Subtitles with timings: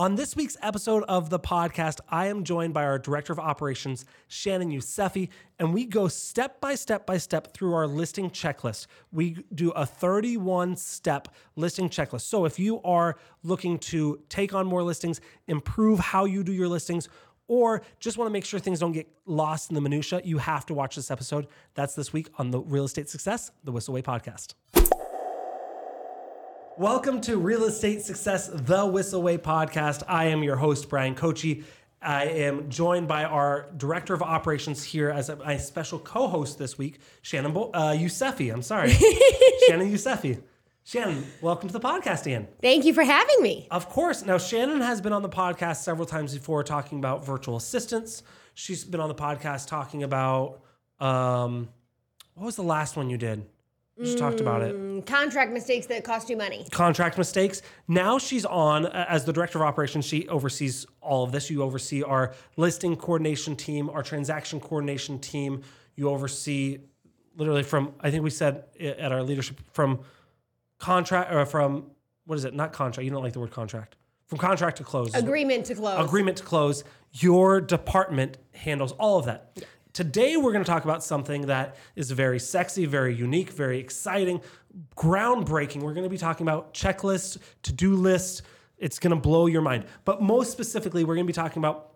[0.00, 4.06] On this week's episode of the podcast, I am joined by our Director of Operations,
[4.28, 8.86] Shannon Youssefi, and we go step by step by step through our listing checklist.
[9.12, 12.22] We do a 31 step listing checklist.
[12.22, 16.68] So if you are looking to take on more listings, improve how you do your
[16.68, 17.10] listings,
[17.46, 20.64] or just want to make sure things don't get lost in the minutia, you have
[20.64, 21.46] to watch this episode.
[21.74, 24.54] That's this week on the Real Estate Success, the Whissel Way podcast.
[26.80, 30.02] Welcome to Real Estate Success, the Whissel Way podcast.
[30.08, 31.62] I am your host, Bryan Kochi.
[32.00, 36.58] I am joined by our Director of Operations here as a, my special co host
[36.58, 38.50] this week, Shannon Bo- uh, Youssefi.
[38.50, 38.92] I'm sorry.
[39.68, 40.40] Shannon Youssefi.
[40.82, 42.48] Shannon, welcome to the podcast, Ian.
[42.62, 43.68] Thank you for having me.
[43.70, 44.24] Of course.
[44.24, 48.22] Now, Shannon has been on the podcast several times before talking about virtual assistants.
[48.54, 50.62] She's been on the podcast talking about
[50.98, 51.68] um,
[52.36, 53.44] what was the last one you did?
[54.02, 54.74] Just talked about it.
[54.74, 56.66] Mm, Contract mistakes that cost you money.
[56.70, 57.60] Contract mistakes.
[57.88, 60.04] Now she's on uh, as the director of operations.
[60.06, 61.50] She oversees all of this.
[61.50, 65.62] You oversee our listing coordination team, our transaction coordination team.
[65.96, 66.78] You oversee
[67.36, 70.00] literally from I think we said i- at our leadership from
[70.78, 71.90] contract or from
[72.24, 72.54] what is it?
[72.54, 73.04] Not contract.
[73.04, 73.96] You don't like the word contract.
[74.26, 75.14] From contract to close.
[75.14, 76.04] Agreement to close.
[76.06, 76.84] agreement to close.
[77.12, 79.58] Your department handles all of that.
[80.00, 84.40] Today, we're going to talk about something that is very sexy, very unique, very exciting,
[84.96, 85.82] groundbreaking.
[85.82, 88.40] We're going to be talking about checklists, to do lists.
[88.78, 89.84] It's going to blow your mind.
[90.06, 91.90] But most specifically, we're going to be talking about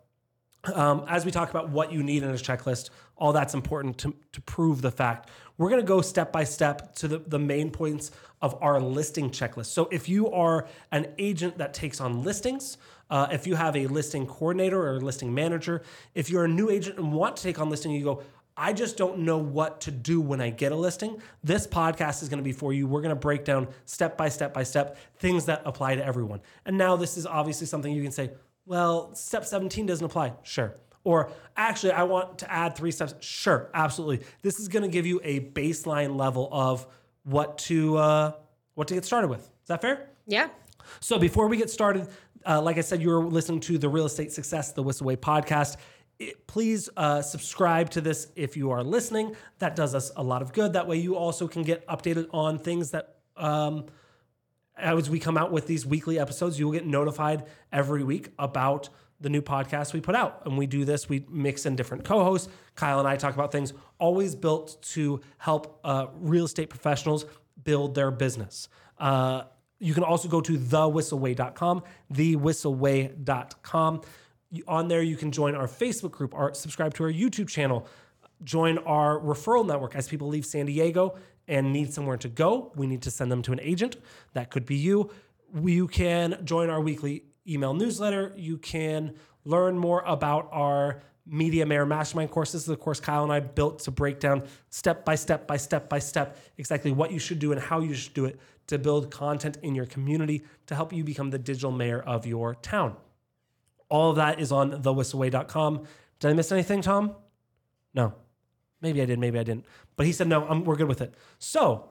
[0.74, 4.14] um, as we talk about what you need in a checklist, all that's important to,
[4.32, 5.30] to prove the fact.
[5.56, 8.10] We're going to go step by step to the, the main points
[8.42, 9.66] of our listing checklist.
[9.66, 12.76] So if you are an agent that takes on listings,
[13.10, 15.82] uh, if you have a listing coordinator or a listing manager,
[16.14, 18.22] if you're a new agent and want to take on listing, you go,
[18.56, 21.20] I just don't know what to do when I get a listing.
[21.42, 22.86] This podcast is going to be for you.
[22.86, 26.40] We're going to break down step by step by step things that apply to everyone.
[26.64, 28.30] And now this is obviously something you can say,
[28.64, 30.34] well, step 17 doesn't apply.
[30.44, 30.76] Sure.
[31.02, 33.14] Or actually, I want to add three steps.
[33.20, 34.26] Sure, absolutely.
[34.42, 36.86] This is going to give you a baseline level of
[37.24, 38.32] what to uh,
[38.74, 39.40] what to get started with.
[39.40, 40.08] Is that fair?
[40.26, 40.48] Yeah.
[41.00, 42.08] So before we get started,
[42.46, 45.76] uh, like I said, you're listening to the Real Estate Success, the Whissel Way podcast.
[46.18, 49.34] It- please uh, subscribe to this if you are listening.
[49.58, 50.72] That does us a lot of good.
[50.74, 53.16] That way, you also can get updated on things that.
[53.36, 53.86] Um,
[54.76, 58.88] as we come out with these weekly episodes, you will get notified every week about
[59.20, 60.42] the new podcast we put out.
[60.44, 62.48] And we do this, we mix in different co hosts.
[62.74, 67.24] Kyle and I talk about things always built to help uh, real estate professionals
[67.62, 68.68] build their business.
[68.98, 69.44] Uh,
[69.80, 74.00] you can also go to thewhisselway.com, thewhisselway.com.
[74.68, 77.86] On there, you can join our Facebook group, or subscribe to our YouTube channel,
[78.44, 81.16] join our referral network as people leave San Diego
[81.48, 82.72] and need somewhere to go.
[82.76, 83.96] We need to send them to an agent.
[84.32, 85.10] That could be you.
[85.62, 88.32] You can join our weekly email newsletter.
[88.36, 89.14] You can
[89.44, 92.52] learn more about our Media Mayor Mastermind course.
[92.52, 95.56] This is the course Kyle and I built to break down step by step by
[95.56, 98.78] step by step exactly what you should do and how you should do it to
[98.78, 102.96] build content in your community to help you become the digital mayor of your town.
[103.88, 105.84] All of that is on thewhisselway.com.
[106.18, 107.14] Did I miss anything, Tom?
[107.92, 108.14] No.
[108.80, 109.66] Maybe I did, maybe I didn't.
[109.96, 111.14] But he said, no, I'm, we're good with it.
[111.38, 111.90] So,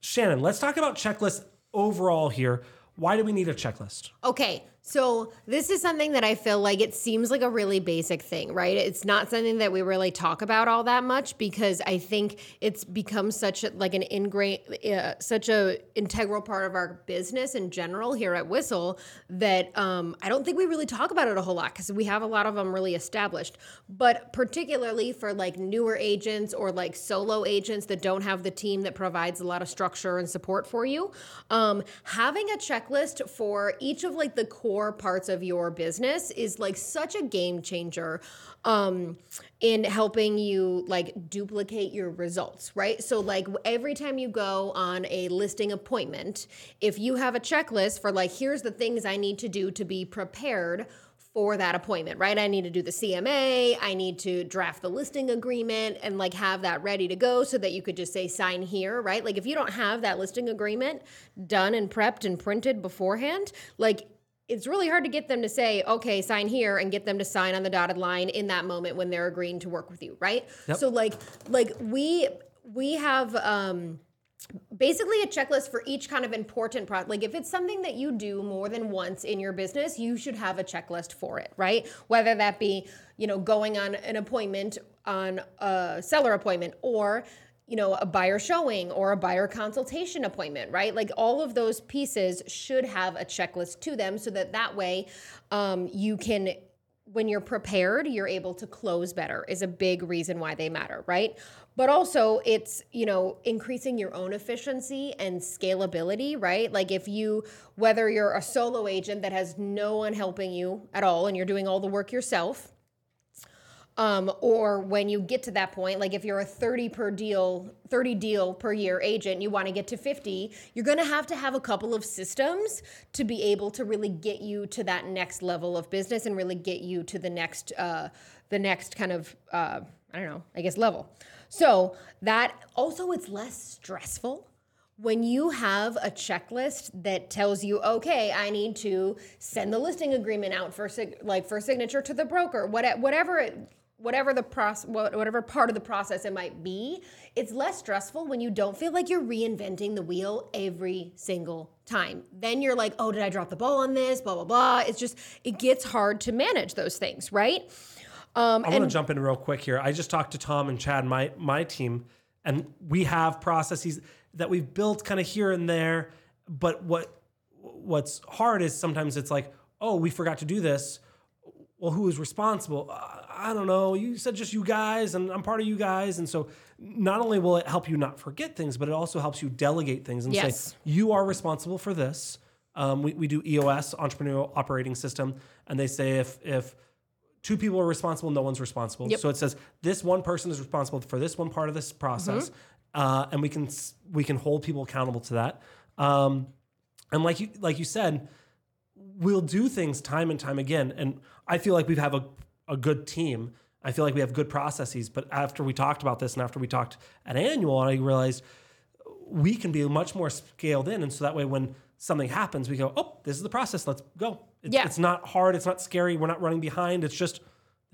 [0.00, 2.62] Shannon, let's talk about checklists overall here.
[2.96, 4.10] Why do we need a checklist?
[4.24, 4.64] Okay.
[4.88, 8.54] So this is something that I feel like it seems like a really basic thing,
[8.54, 8.76] right?
[8.76, 12.84] It's not something that we really talk about all that much because I think it's
[12.84, 17.72] become such a, like an ingrained, uh, such a integral part of our business in
[17.72, 21.42] general here at Whissel that um, I don't think we really talk about it a
[21.42, 23.58] whole lot because we have a lot of them really established.
[23.88, 28.82] But particularly for like newer agents or like solo agents that don't have the team
[28.82, 31.10] that provides a lot of structure and support for you,
[31.50, 36.58] um, having a checklist for each of like the core parts of your business is
[36.58, 38.20] like such a game changer
[38.64, 39.16] um,
[39.60, 43.02] in helping you like duplicate your results, right?
[43.02, 46.48] So, like every time you go on a listing appointment,
[46.80, 49.84] if you have a checklist for like, here's the things I need to do to
[49.84, 50.86] be prepared
[51.36, 52.38] for that appointment, right?
[52.38, 56.32] I need to do the CMA, I need to draft the listing agreement and like
[56.32, 59.22] have that ready to go so that you could just say sign here, right?
[59.22, 61.02] Like if you don't have that listing agreement
[61.46, 64.08] done and prepped and printed beforehand, like
[64.48, 67.24] it's really hard to get them to say, okay, sign here and get them to
[67.24, 70.16] sign on the dotted line in that moment when they're agreeing to work with you,
[70.20, 70.48] right?
[70.68, 70.76] Yep.
[70.76, 71.14] So like
[71.48, 72.28] like we
[72.62, 73.98] we have um
[74.76, 77.10] basically a checklist for each kind of important product.
[77.10, 80.36] Like if it's something that you do more than once in your business, you should
[80.36, 81.86] have a checklist for it, right?
[82.06, 87.24] Whether that be, you know, going on an appointment on a seller appointment or
[87.66, 90.94] you know, a buyer showing or a buyer consultation appointment, right?
[90.94, 95.06] Like all of those pieces should have a checklist to them so that that way
[95.50, 96.50] um, you can,
[97.12, 101.02] when you're prepared, you're able to close better, is a big reason why they matter,
[101.08, 101.38] right?
[101.74, 106.72] But also, it's, you know, increasing your own efficiency and scalability, right?
[106.72, 107.42] Like if you,
[107.74, 111.46] whether you're a solo agent that has no one helping you at all and you're
[111.46, 112.72] doing all the work yourself,
[113.98, 117.74] um, or when you get to that point, like if you're a 30 per deal,
[117.88, 121.26] 30 deal per year agent, you want to get to 50, you're going to have
[121.28, 122.82] to have a couple of systems
[123.14, 126.54] to be able to really get you to that next level of business and really
[126.54, 128.08] get you to the next, uh,
[128.50, 129.80] the next kind of, uh,
[130.12, 131.10] I don't know, I guess level.
[131.48, 134.46] So that also it's less stressful
[134.98, 140.14] when you have a checklist that tells you okay i need to send the listing
[140.14, 144.42] agreement out for sig- like for signature to the broker what, whatever it, whatever the
[144.42, 147.02] process whatever part of the process it might be
[147.34, 152.22] it's less stressful when you don't feel like you're reinventing the wheel every single time
[152.30, 154.98] then you're like oh did i drop the ball on this blah blah blah it's
[154.98, 157.70] just it gets hard to manage those things right
[158.36, 159.80] um, I want to jump in real quick here.
[159.82, 162.04] I just talked to Tom and Chad, my my team,
[162.44, 163.98] and we have processes
[164.34, 166.10] that we've built kind of here and there.
[166.46, 167.22] But what
[167.62, 171.00] what's hard is sometimes it's like, oh, we forgot to do this.
[171.78, 172.88] Well, who is responsible?
[172.90, 173.94] Uh, I don't know.
[173.94, 177.38] You said just you guys, and I'm part of you guys, and so not only
[177.38, 180.34] will it help you not forget things, but it also helps you delegate things and
[180.34, 180.58] yes.
[180.58, 182.38] say you are responsible for this.
[182.74, 185.34] Um, we, we do EOS, Entrepreneurial Operating System,
[185.66, 186.74] and they say if if
[187.42, 189.08] two people are responsible, no one's responsible.
[189.08, 189.20] Yep.
[189.20, 192.50] So it says this one person is responsible for this one part of this process,
[192.50, 193.00] mm-hmm.
[193.00, 193.68] uh, and we can
[194.12, 195.62] we can hold people accountable to that.
[195.98, 196.48] Um,
[197.12, 198.28] and like you like you said,
[198.94, 200.92] we'll do things time and time again.
[200.96, 202.24] And I feel like we have a
[202.68, 203.52] a good team.
[203.82, 205.08] I feel like we have good processes.
[205.08, 208.42] But after we talked about this, and after we talked at annual, I realized
[209.26, 212.76] we can be much more scaled in, and so that way when something happens, we
[212.76, 213.86] go, oh, this is the process.
[213.86, 214.40] Let's go.
[214.62, 214.84] It's, yeah.
[214.84, 215.56] it's not hard.
[215.56, 216.16] It's not scary.
[216.16, 217.04] We're not running behind.
[217.04, 217.40] It's just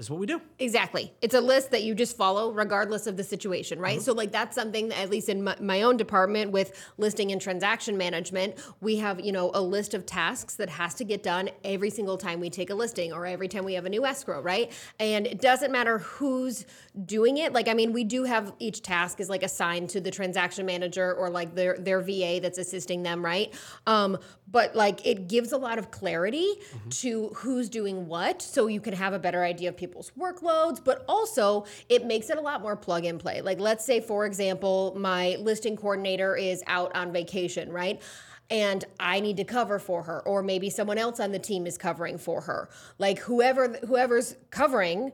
[0.02, 0.40] is what we do.
[0.58, 1.12] Exactly.
[1.22, 3.98] It's a list that you just follow regardless of the situation, right?
[3.98, 4.04] Mm-hmm.
[4.04, 7.40] So, like, that's something that, at least in my, my, own department with listing and
[7.40, 11.48] transaction management, we have, you know, a list of tasks that has to get done
[11.64, 14.40] every single time we take a listing or every time we have a new escrow,
[14.42, 14.72] right?
[14.98, 16.66] And it doesn't matter who's
[17.06, 17.52] doing it.
[17.52, 21.14] Like, I mean, we do have each task is like assigned to the transaction manager
[21.14, 23.54] or like their, their VA that's assisting them, right?
[23.86, 24.18] Um,
[24.50, 26.88] but like, it gives a lot of clarity mm-hmm.
[26.88, 31.04] to who's doing what so you can have a better idea of people's workloads, but
[31.06, 33.42] also it makes it a lot more plug and play.
[33.42, 38.00] Like, let's say, for example, my listing coordinator is out on vacation, right?
[38.50, 41.78] and I need to cover for her or maybe someone else on the team is
[41.78, 42.68] covering for her.
[42.98, 45.12] Like whoever whoever's covering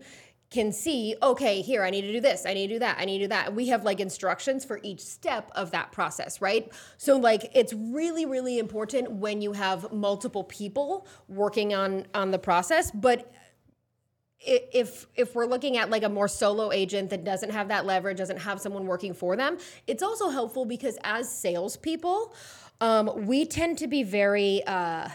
[0.51, 3.05] can see, okay, here, I need to do this, I need to do that, I
[3.05, 3.55] need to do that.
[3.55, 6.73] We have like instructions for each step of that process, right?
[6.97, 12.39] So, like, it's really, really important when you have multiple people working on on the
[12.39, 13.31] process, but
[14.41, 18.19] if if we're looking at like a more solo agent that doesn't have that leverage,
[18.19, 22.35] doesn't have someone working for them, it's also helpful because as salespeople,
[22.81, 25.09] um, we tend to be very uh,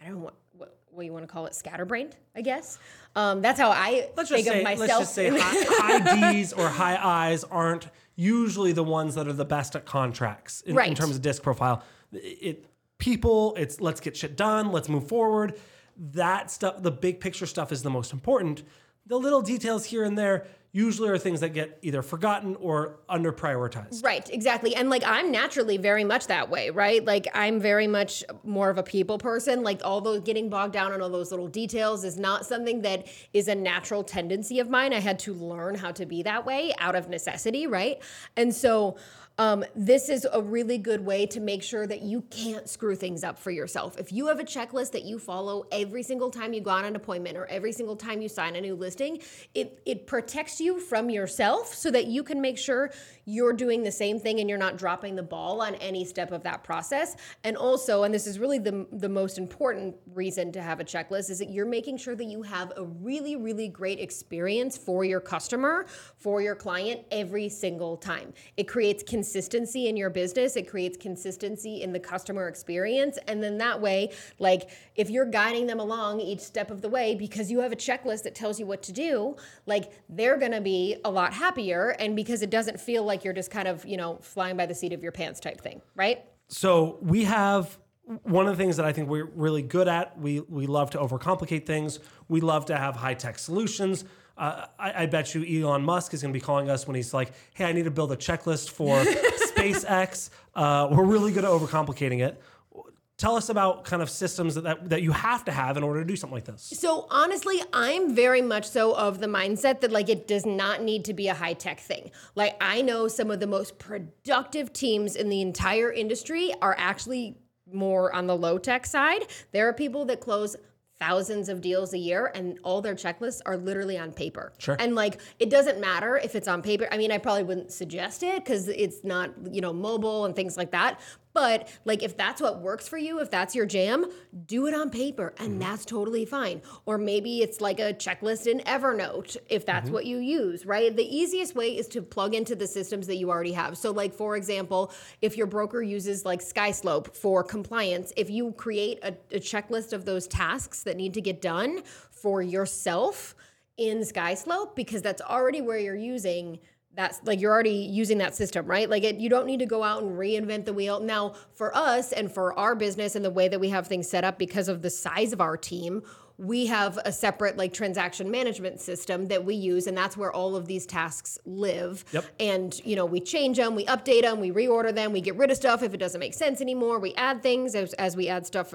[0.00, 2.78] I don't know what, what, what you want to call it, scatterbrained, I guess.
[3.14, 4.88] Um, that's how I let's think say, of myself.
[4.88, 9.32] Let's just say high, high D's or high I's aren't usually the ones that are
[9.32, 10.88] the best at contracts in, right.
[10.88, 11.82] in terms of disc profile.
[12.12, 12.66] It
[12.98, 15.58] people, it's let's get shit done, let's move forward
[15.98, 18.62] that stuff, the big picture stuff is the most important.
[19.06, 23.32] The little details here and there usually are things that get either forgotten or under
[23.32, 24.04] prioritized.
[24.04, 24.74] Right, exactly.
[24.74, 27.02] And like I'm naturally very much that way, right?
[27.02, 29.62] Like I'm very much more of a people person.
[29.62, 33.06] Like all those getting bogged down on all those little details is not something that
[33.32, 34.92] is a natural tendency of mine.
[34.92, 38.02] I had to learn how to be that way out of necessity, right?
[38.36, 38.98] And so
[39.38, 43.22] um, this is a really good way to make sure that you can't screw things
[43.22, 43.98] up for yourself.
[43.98, 46.96] If you have a checklist that you follow every single time you go on an
[46.96, 49.20] appointment or every single time you sign a new listing,
[49.54, 52.90] it, it protects you from yourself so that you can make sure
[53.26, 56.44] you're doing the same thing and you're not dropping the ball on any step of
[56.44, 57.16] that process.
[57.42, 61.28] And also, and this is really the, the most important reason to have a checklist,
[61.28, 65.20] is that you're making sure that you have a really, really great experience for your
[65.20, 68.32] customer, for your client every single time.
[68.56, 73.18] It creates consistency in your business, it creates consistency in the customer experience.
[73.26, 77.16] And then that way, like if you're guiding them along each step of the way
[77.16, 79.34] because you have a checklist that tells you what to do,
[79.66, 81.96] like they're gonna be a lot happier.
[81.98, 84.74] And because it doesn't feel like you're just kind of, you know, flying by the
[84.74, 86.24] seat of your pants type thing, right?
[86.48, 87.78] So we have
[88.22, 90.18] one of the things that I think we're really good at.
[90.18, 91.98] We we love to overcomplicate things.
[92.28, 94.04] We love to have high tech solutions.
[94.38, 97.14] Uh, I, I bet you Elon Musk is going to be calling us when he's
[97.14, 99.02] like, "Hey, I need to build a checklist for
[99.54, 102.40] SpaceX." Uh, we're really good at overcomplicating it.
[103.18, 106.00] Tell us about kind of systems that, that that you have to have in order
[106.00, 106.62] to do something like this.
[106.62, 111.06] So honestly, I'm very much so of the mindset that like it does not need
[111.06, 112.10] to be a high tech thing.
[112.34, 117.38] Like I know some of the most productive teams in the entire industry are actually
[117.72, 119.22] more on the low tech side.
[119.52, 120.54] There are people that close
[120.98, 124.52] thousands of deals a year and all their checklists are literally on paper.
[124.58, 124.76] Sure.
[124.78, 126.88] And like it doesn't matter if it's on paper.
[126.90, 130.56] I mean, I probably wouldn't suggest it cuz it's not, you know, mobile and things
[130.56, 131.00] like that.
[131.36, 134.06] But like if that's what works for you, if that's your jam,
[134.46, 135.58] do it on paper and Mm-hmm.
[135.60, 136.62] that's totally fine.
[136.86, 139.92] Or maybe it's like a checklist in Evernote if that's Mm-hmm.
[139.94, 140.96] what you use, right?
[140.96, 143.76] The easiest way is to plug into the systems that you already have.
[143.76, 144.90] So like for example,
[145.20, 150.06] if your broker uses like SkySlope for compliance, if you create a, a checklist of
[150.06, 153.34] those tasks that need to get done for yourself
[153.76, 156.58] in SkySlope because that's already where you're using
[156.96, 158.88] that's like you're already using that system, right?
[158.88, 160.98] Like it, you don't need to go out and reinvent the wheel.
[160.98, 164.24] Now, for us and for our business and the way that we have things set
[164.24, 166.02] up because of the size of our team,
[166.38, 170.56] we have a separate like transaction management system that we use and that's where all
[170.56, 172.04] of these tasks live.
[172.12, 172.24] Yep.
[172.40, 175.50] And you know, we change them, we update them, we reorder them, we get rid
[175.50, 176.98] of stuff if it doesn't make sense anymore.
[176.98, 178.74] We add things as, as we add stuff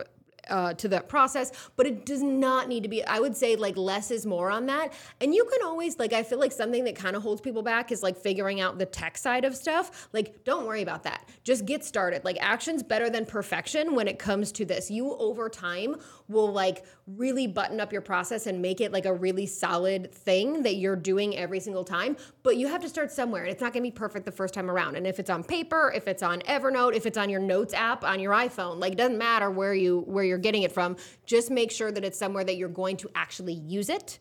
[0.49, 3.03] uh, to that process, but it does not need to be.
[3.05, 4.93] I would say like less is more on that.
[5.19, 7.91] And you can always like I feel like something that kind of holds people back
[7.91, 10.09] is like figuring out the tech side of stuff.
[10.13, 11.29] Like don't worry about that.
[11.43, 12.23] Just get started.
[12.25, 14.89] Like action's better than perfection when it comes to this.
[14.89, 15.95] You over time
[16.27, 16.85] will like
[17.17, 20.95] really button up your process and make it like a really solid thing that you're
[20.95, 22.15] doing every single time.
[22.43, 24.53] But you have to start somewhere, and it's not going to be perfect the first
[24.53, 24.95] time around.
[24.95, 28.03] And if it's on paper, if it's on Evernote, if it's on your Notes app
[28.03, 30.95] on your iPhone, like it doesn't matter where you where you're getting it from.
[31.25, 34.17] Just make sure that it's somewhere that you're going to actually use it,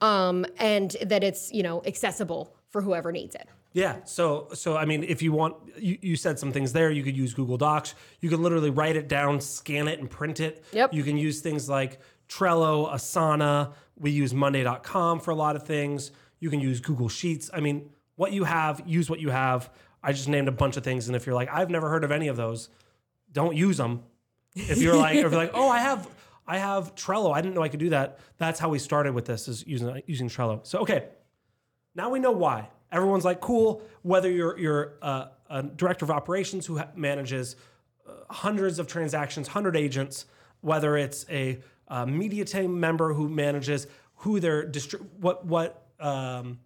[0.00, 3.48] um, and that it's you know accessible for whoever needs it.
[3.72, 3.96] Yeah.
[4.04, 6.90] So so I mean, if you want, you, you said some things there.
[6.90, 7.94] You could use Google Docs.
[8.20, 10.64] You could literally write it down, scan it, and print it.
[10.72, 10.94] Yep.
[10.94, 13.72] You can use things like Trello, Asana.
[13.98, 16.10] We use Monday.com for a lot of things.
[16.40, 17.50] You can use Google Sheets.
[17.52, 19.70] I mean, what you have, use what you have.
[20.02, 22.10] I just named a bunch of things, and if you're like, I've never heard of
[22.10, 22.70] any of those,
[23.32, 24.02] don't use them.
[24.54, 26.08] If you're like, if you're like, oh, I have,
[26.46, 27.32] I have Trello.
[27.34, 28.18] I didn't know I could do that.
[28.38, 30.66] That's how we started with this, is using using Trello.
[30.66, 31.08] So okay,
[31.94, 32.68] now we know why.
[32.92, 33.82] Everyone's like, cool.
[34.02, 37.56] Whether you're you're uh, a director of operations who manages
[38.06, 40.26] uh, hundreds of transactions, hundred agents,
[40.60, 46.58] whether it's a uh, media team member who manages who they're distri- what what um,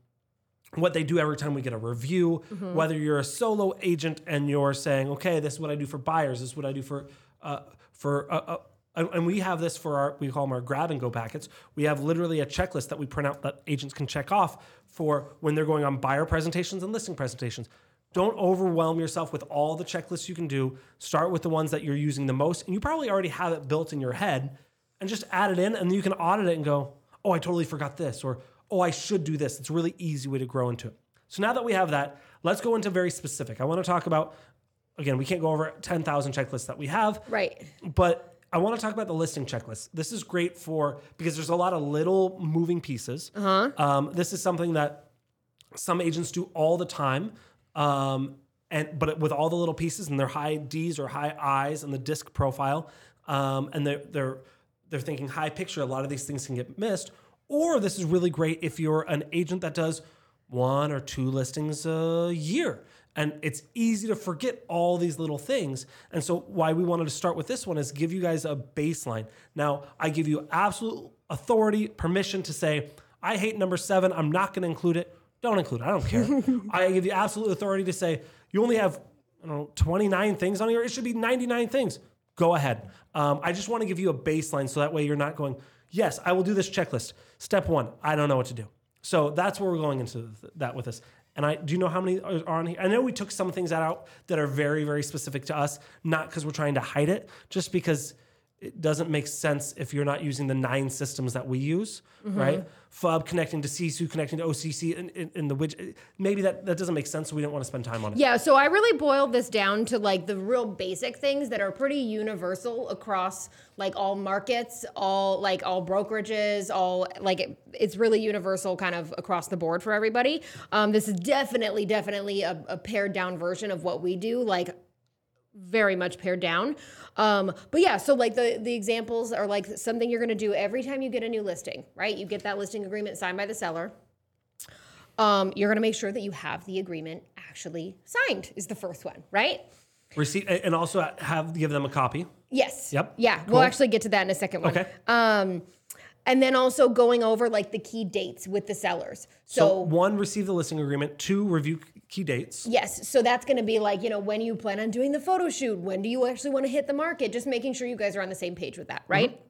[0.75, 2.43] what they do every time we get a review.
[2.75, 5.99] Whether you're a solo agent and you're saying, okay, this is what I do for
[5.99, 6.41] buyers.
[6.41, 7.07] This is what I do for
[7.45, 8.33] uh, for.
[8.33, 8.57] Uh, uh,
[8.97, 11.49] and we have this for our, we call them our grab and go packets.
[11.75, 15.35] We have literally a checklist that we print out that agents can check off for
[15.41, 17.69] when they're going on buyer presentations and listing presentations.
[18.13, 20.79] Don't overwhelm yourself with all the checklists you can do.
[21.01, 23.67] Start with the ones that you're using the most, and you probably already have it
[23.67, 24.57] built in your head,
[25.01, 27.65] and just add it in, and you can audit it and go, "Oh, I totally
[27.65, 28.39] forgot this," or
[28.71, 30.95] "Oh, I should do this." It's a really easy way to grow into it.
[31.27, 33.61] So now that we have that, let's go into very specific.
[33.61, 34.37] I want to talk about
[34.99, 35.19] again.
[35.19, 37.63] We can't go over ten thousand checklists that we have, Right.
[37.95, 39.89] but I want to talk about the listing checklist.
[39.93, 43.31] This is great for because there's a lot of little moving pieces.
[43.35, 45.11] Uh Um, this is something that
[45.77, 47.33] some agents do all the time,
[47.75, 48.37] um,
[48.71, 51.93] and but with all the little pieces and their high D's or high I's and
[51.93, 52.91] the disc profile,
[53.27, 54.39] um, and they're they're
[54.91, 55.81] they're thinking high picture.
[55.83, 57.11] A lot of these things can get missed.
[57.49, 60.01] Or this is really great if you're an agent that does
[60.49, 62.85] one or two listings a year.
[63.17, 65.87] And it's easy to forget all these little things.
[66.11, 68.57] And so, why we wanted to start with this one is give you guys a
[68.57, 69.27] baseline.
[69.55, 72.91] Now, I give you absolute authority, permission to say,
[73.23, 74.13] I hate number seven.
[74.13, 75.17] I'm not going to include it.
[75.43, 75.87] Don't include it.
[75.87, 76.27] I don't care.
[76.71, 79.01] I give you absolute authority to say, you only have
[79.45, 80.83] I don't know, 29 things on here.
[80.83, 81.99] It should be 99 things.
[82.37, 82.91] Go ahead.
[83.15, 85.57] Um, I just want to give you a baseline so that way you're not going,
[85.91, 87.13] yes, I will do this checklist.
[87.39, 88.67] Step one, I don't know what to do.
[89.03, 91.03] So that's where we're going into that with this.
[91.37, 92.77] And I do you know how many are on here?
[92.81, 96.29] I know we took some things out that are very, very specific to us, not
[96.29, 98.15] because we're trying to hide it, just because
[98.65, 102.65] it doesn't make sense if you're not using the nine systems that we use, right?
[102.91, 105.97] FUB connecting to CSU, connecting to OCC, and, and, and the widget.
[106.17, 108.19] Maybe that, that doesn't make sense, so we don't want to spend time on it.
[108.19, 111.73] Yeah, so I really boiled this down to like the real basic things that are
[111.73, 118.21] pretty universal across like all markets, all like all brokerages, all like it, it's really
[118.21, 120.43] universal kind of across the board for everybody.
[120.71, 124.41] Um, this is definitely, definitely a, a pared down version of what we do.
[124.41, 124.71] Like
[125.55, 126.77] very much pared down.
[127.17, 130.53] Um, but yeah, so like the the examples are like something you're going to do
[130.55, 132.17] every time you get a new listing, right?
[132.17, 133.93] You get that listing agreement signed by the seller.
[135.17, 138.53] Um, you're going to make sure that you have the agreement actually signed.
[138.57, 139.61] Is the first one, right?
[140.17, 142.27] Receipt and also have give them a copy.
[142.51, 142.93] Yes.
[142.93, 143.15] Yep.
[143.17, 143.55] Yeah, Cool.
[143.55, 144.71] we'll actually get to that in a second one.
[144.77, 144.89] Okay.
[145.09, 145.63] Um,
[146.27, 149.27] and then also going over like the key dates with the sellers.
[149.45, 151.19] So, So, one, receive the listing agreement.
[151.19, 152.67] Two, review key dates.
[152.67, 155.21] yes, so that's going to be like, you know, when you plan on doing the
[155.21, 157.33] photo shoot, when do you actually want to hit the market?
[157.33, 159.41] Just making sure you guys are on the same page with that, right?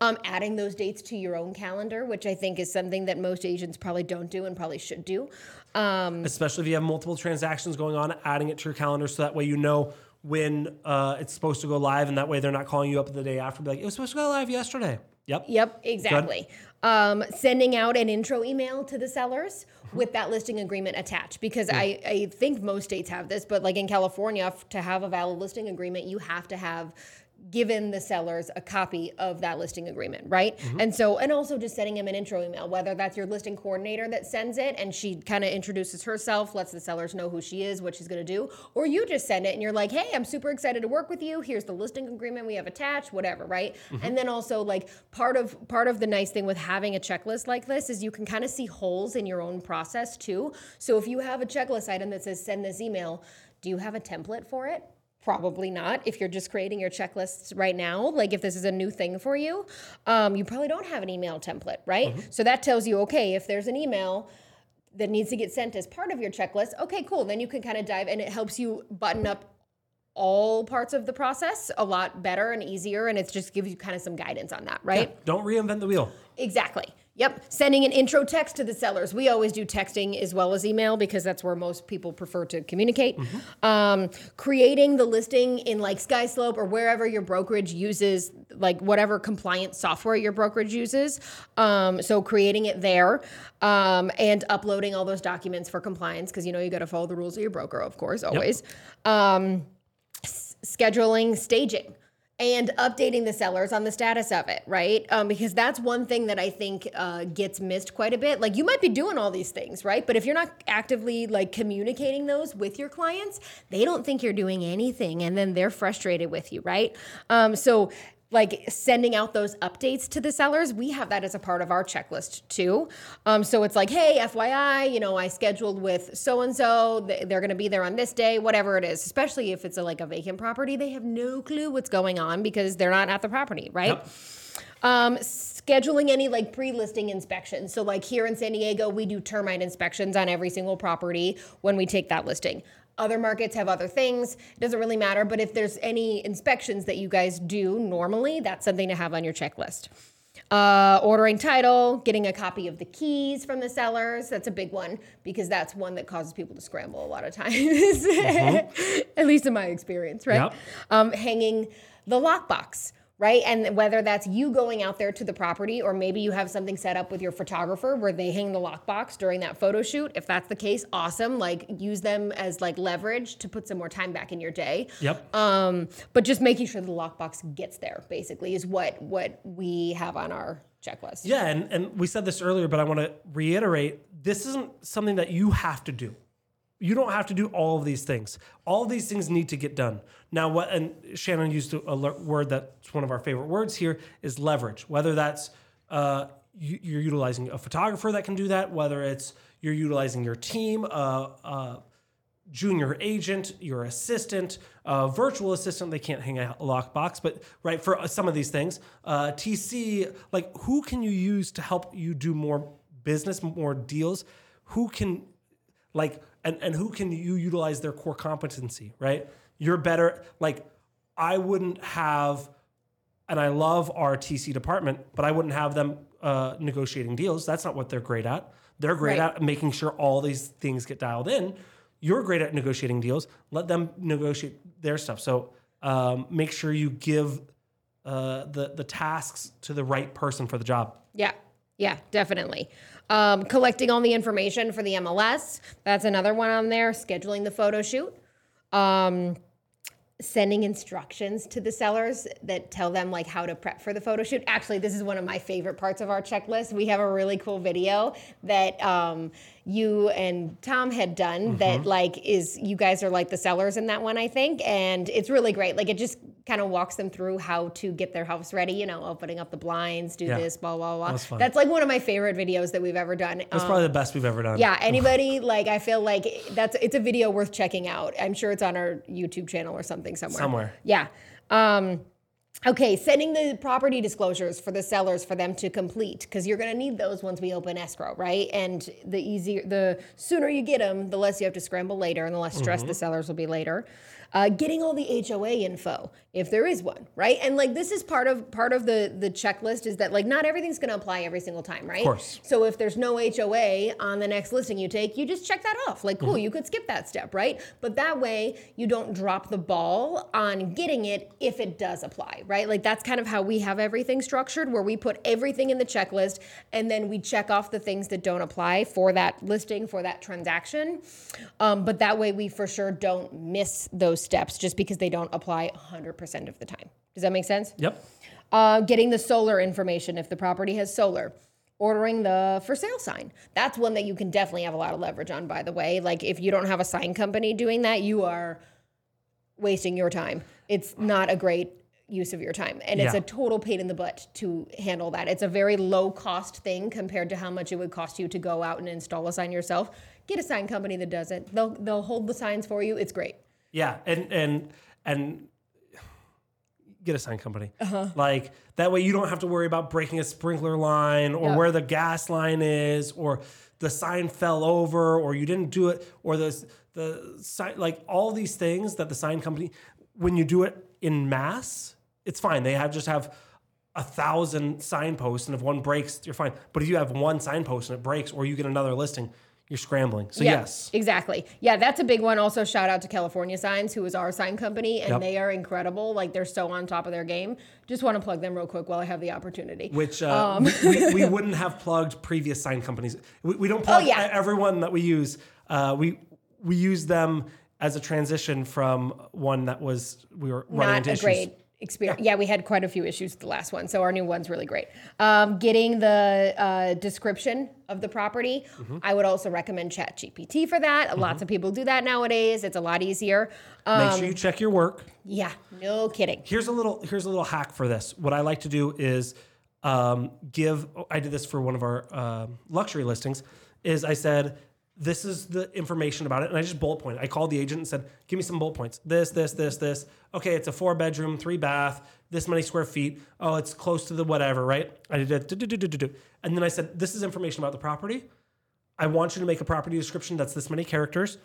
[0.00, 3.44] Um, adding those dates to your own calendar, which I think is something that most
[3.44, 5.28] agents probably don't do and probably should do.
[5.74, 9.22] Um, especially if you have multiple transactions going on, adding it to your calendar so
[9.22, 12.50] that way you know when uh, it's supposed to go live, and that way they're
[12.50, 14.50] not calling you up the day after, be like, it was supposed to go live
[14.50, 14.98] yesterday.
[15.30, 15.44] Yep.
[15.46, 16.48] Yep, exactly.
[16.82, 21.68] Um, sending out an intro email to the sellers with that listing agreement attached because
[21.72, 25.08] I, I think most states have this, but like in California, f- to have a
[25.08, 26.92] valid listing agreement, you have to have
[27.50, 30.58] given the sellers a copy of that listing agreement, right?
[30.58, 30.80] Mm-hmm.
[30.80, 34.08] And so, and also just sending them an intro email, whether that's your listing coordinator
[34.08, 37.62] that sends it and she kind of introduces herself, lets the sellers know who she
[37.62, 40.08] is, what she's going to do, or you just send it and you're like, hey,
[40.14, 41.40] I'm super excited to work with you.
[41.40, 43.74] Here's the listing agreement we have attached, whatever, right?
[43.90, 44.04] Mm-hmm.
[44.04, 47.46] And then also like part of part of the nice thing with having a checklist
[47.46, 50.52] like this is you can kind of see holes in your own process too.
[50.78, 53.22] So if you have a checklist item that says send this email,
[53.60, 54.84] do you have a template for it?
[55.22, 56.00] Probably not.
[56.06, 59.18] If you're just creating your checklists right now, like if this is a new thing
[59.18, 59.66] for you,
[60.06, 62.14] um, you probably don't have an email template, right?
[62.30, 64.30] So that tells you, okay, if there's an email
[64.96, 67.24] that needs to get sent as part of your checklist, okay, cool.
[67.24, 69.44] Then you can kind of dive and it helps you button up
[70.14, 73.08] all parts of the process a lot better and easier.
[73.08, 75.22] And it just gives you kind of some guidance on that, right?
[75.26, 76.10] Don't reinvent the wheel.
[76.38, 76.86] Exactly.
[77.16, 77.44] Yep.
[77.50, 79.12] Sending an intro text to the sellers.
[79.12, 82.62] We always do texting as well as email because that's where most people prefer to
[82.62, 83.18] communicate.
[83.62, 89.74] Um, creating the listing in like SkySlope or wherever your brokerage uses, like whatever compliant
[89.74, 91.20] software your brokerage uses.
[91.58, 93.20] Um, so creating it there
[93.60, 97.06] um, and uploading all those documents for compliance because you know you got to follow
[97.06, 98.62] the rules of your broker, of course, always.
[99.04, 99.66] Um,
[100.24, 101.94] s- scheduling staging
[102.40, 105.04] and updating the sellers on the status of it, right?
[105.10, 108.40] Um, because that's one thing that I think uh, gets missed quite a bit.
[108.40, 110.06] Like you might be doing all these things, right?
[110.06, 114.32] But if you're not actively like communicating those with your clients, they don't think you're
[114.32, 116.96] doing anything, and then they're frustrated with you, right?
[117.28, 117.92] Um, so
[118.30, 121.70] like sending out those updates to the sellers we have that as a part of
[121.70, 122.88] our checklist too
[123.26, 127.40] um, so it's like hey fyi you know i scheduled with so and so they're
[127.40, 130.00] going to be there on this day whatever it is especially if it's a, like
[130.00, 133.28] a vacant property they have no clue what's going on because they're not at the
[133.28, 134.08] property right Yep.
[134.82, 137.72] um, scheduling any like pre-listing inspections.
[137.72, 141.76] So like here in San Diego, we do termite inspections on every single property when
[141.76, 142.62] we take that listing.
[143.00, 144.34] Other markets have other things.
[144.34, 145.24] It doesn't really matter.
[145.24, 149.24] But if there's any inspections that you guys do normally, that's something to have on
[149.24, 149.88] your checklist.
[150.50, 154.28] Uh, ordering title, getting a copy of the keys from the sellers.
[154.28, 157.34] That's a big one because that's one that causes people to scramble a lot of
[157.34, 158.04] times,
[159.16, 160.42] at least in my experience, right?
[160.42, 160.54] Yep.
[160.90, 161.68] um, hanging
[162.06, 163.42] the lockbox, right?
[163.44, 166.78] And whether that's you going out there to the property or maybe you have something
[166.78, 170.10] set up with your photographer where they hang the lockbox during that photo shoot.
[170.14, 171.38] If that's the case, awesome.
[171.38, 174.88] Like use them as like leverage to put some more time back in your day.
[175.00, 175.36] Yep.
[175.36, 180.16] Um, but just making sure the lockbox gets there basically is what what we have
[180.16, 181.20] on our checklist.
[181.24, 185.16] Yeah, and, and we said this earlier, but I want to reiterate this isn't something
[185.16, 186.16] that you have to do.
[186.80, 188.38] You don't have to do all of these things.
[188.64, 190.00] All these things need to get done.
[190.32, 194.38] Now, what, and Shannon used a word that's one of our favorite words here is
[194.38, 194.88] leverage.
[194.88, 195.50] Whether that's
[195.90, 196.26] uh,
[196.58, 200.84] you, you're utilizing a photographer that can do that, whether it's you're utilizing your team,
[200.84, 201.76] uh, uh,
[202.50, 205.90] junior agent, your assistant, uh, virtual assistant.
[205.90, 210.50] They can't hang a lockbox, but right for some of these things, uh, TC, like
[210.60, 212.72] who can you use to help you do more
[213.04, 214.24] business, more deals?
[214.64, 215.22] Who can,
[215.94, 218.92] like, and and who can you utilize their core competency?
[218.98, 220.22] Right, you're better.
[220.40, 220.64] Like,
[221.16, 222.48] I wouldn't have
[223.28, 227.46] and I love our TC department, but I wouldn't have them uh, negotiating deals.
[227.46, 228.52] That's not what they're great at.
[228.80, 229.34] They're great Right.
[229.36, 231.54] at making sure all these things get dialed in.
[232.00, 233.28] You're great at negotiating deals.
[233.52, 235.20] Let them negotiate their stuff.
[235.20, 237.40] So um, make sure you give
[238.04, 240.96] uh, the the tasks to the right person for the job.
[241.14, 241.32] Yeah,
[241.80, 242.68] yeah, definitely.
[243.08, 245.60] Um, collecting all the information for the MLS.
[245.82, 246.92] That's another one on there.
[246.92, 248.14] Scheduling the photo shoot.
[248.70, 249.36] Um,
[250.20, 254.22] sending instructions to the sellers that tell them like how to prep for the photo
[254.22, 254.44] shoot.
[254.46, 256.74] Actually, this is one of my favorite parts of our checklist.
[256.74, 259.32] We have a really cool video that um,
[259.64, 263.86] you and Tom had done that like is you guys are like the sellers in
[263.86, 265.76] that one, I think, and it's really great.
[265.76, 266.18] Like it just
[266.50, 268.72] kind of walks them through how to get their house ready.
[268.72, 270.38] You know, opening up the blinds, do Yeah.
[270.38, 271.16] this, blah blah blah.
[271.16, 271.38] fun.
[271.38, 273.38] That's like one of my favorite videos that we've ever done.
[273.38, 274.58] That's Um, probably the best we've ever done.
[274.58, 278.14] yeah, anybody like I feel like that's it's a video worth checking out.
[278.20, 280.38] I'm sure it's on our YouTube channel or something somewhere.
[280.42, 280.72] Somewhere.
[280.82, 281.06] Yeah.
[281.50, 282.00] Um
[282.66, 286.70] okay, sending the property disclosures for the sellers for them to complete because you're going
[286.70, 288.48] to need those once we open escrow, right?
[288.52, 292.26] And the easier the sooner you get them, the less you have to scramble later
[292.26, 293.86] and the less stress the sellers will be later.
[294.32, 297.38] Uh, getting all the HOA info if there is one, right?
[297.42, 300.44] And like this is part of part of the the checklist is that like not
[300.44, 302.00] everything's going to apply every single time, right?
[302.02, 302.40] Of course.
[302.44, 305.76] So if there's no HOA on the next listing you take, you just check that
[305.88, 306.04] off.
[306.04, 306.26] Like, Mm-hmm.
[306.26, 307.60] cool, you could skip that step, right?
[307.80, 312.42] But that way you don't drop the ball on getting it if it does apply,
[312.46, 312.68] right?
[312.68, 315.84] Like that's kind of how we have everything structured where we put everything in the
[315.84, 316.38] checklist
[316.72, 320.22] and then we check off the things that don't apply for that listing, for that
[320.22, 321.00] transaction.
[321.58, 325.30] Um, but that way we for sure don't miss those steps just because they don't
[325.32, 326.88] apply 100% of the time.
[327.14, 327.72] Does that make sense?
[327.78, 328.04] Yep.
[328.52, 331.32] uh, getting the solar information if the property has solar.
[331.78, 333.32] Ordering the for sale sign.
[333.54, 336.00] That's one that you can definitely have a lot of leverage on by the way.
[336.00, 338.60] Like if you don't have a sign company doing that you are
[339.56, 340.42] wasting your time.
[340.68, 341.72] It's not a great
[342.06, 342.80] use of your time.
[342.84, 345.28] And it's a total pain in the butt to handle that.
[345.28, 348.38] It's a very low cost thing compared to how much it would cost you to
[348.38, 349.90] go out and install a sign yourself.
[350.26, 351.48] Get a sign company that does it.
[351.54, 352.96] They'll they'll hold the signs for you.
[352.96, 353.36] It's great
[353.72, 354.70] Yeah, and and
[355.04, 355.46] and
[357.02, 357.72] get a sign company.
[357.80, 358.08] Uh-huh.
[358.14, 361.56] Like that way you don't have to worry about breaking a sprinkler line or Yeah.
[361.56, 363.40] where the gas line is or
[363.78, 368.32] the sign fell over or you didn't do it or the the sign like all
[368.32, 369.70] these things that the sign company
[370.14, 371.94] when you do it in mass,
[372.26, 372.62] it's fine.
[372.62, 373.34] They have just have
[373.96, 376.52] a thousand signposts and if one breaks, you're fine.
[376.72, 379.32] But if you have one signpost and it breaks or you get another listing,
[379.70, 380.26] you're scrambling.
[380.32, 380.90] So Yeah, yes.
[380.92, 381.46] Exactly.
[381.60, 382.38] Yeah, that's a big one.
[382.38, 385.20] Also, shout out to California Signs, who is our sign company, and Yep.
[385.20, 386.12] they are incredible.
[386.12, 387.56] Like they're so on top of their game.
[387.86, 389.88] Just want to plug them real quick while I have the opportunity.
[389.92, 390.64] which uh, Um.
[390.84, 393.16] we, we, wouldn't have plugged previous sign companies.
[393.44, 394.28] We, we don't plug Oh, yeah.
[394.32, 395.38] everyone that we use.
[395.68, 396.18] Uh, we
[396.62, 397.44] we use them
[397.80, 401.22] as a transition from one that was we were running Not into a issues.
[401.22, 402.20] great experience.
[402.22, 402.34] Yeah.
[402.36, 404.66] we had quite a few issues with the last one, so our new one's really
[404.66, 404.88] great.
[405.18, 408.98] Um, getting the uh, description of the property, Mm-hmm.
[409.02, 411.18] I would also recommend ChatGPT for that.
[411.18, 412.64] Lots of people do that nowadays.
[412.64, 413.50] It's a lot easier.
[413.86, 415.04] Um, Make sure you check your work.
[415.24, 416.42] yeah, no kidding.
[416.44, 418.14] Here's a little here's a little hack for this.
[418.16, 419.34] What I like to do is
[419.82, 420.86] um, give.
[421.10, 423.42] I did this for one of our um luxury listings.
[423.82, 424.58] Is I said
[425.00, 427.22] this is the information about it, and I just bullet pointed.
[427.22, 429.00] I called the agent and said, "Give me some bullet points.
[429.04, 430.04] This, this, this, this.
[430.34, 433.20] Okay, it's a four bedroom, three bath, this many square feet.
[433.40, 437.14] Oh, it's close to the whatever, right?" I did it, and then I said, "This
[437.14, 438.24] is information about the property.
[438.98, 441.38] I want you to make a property description that's this many characters."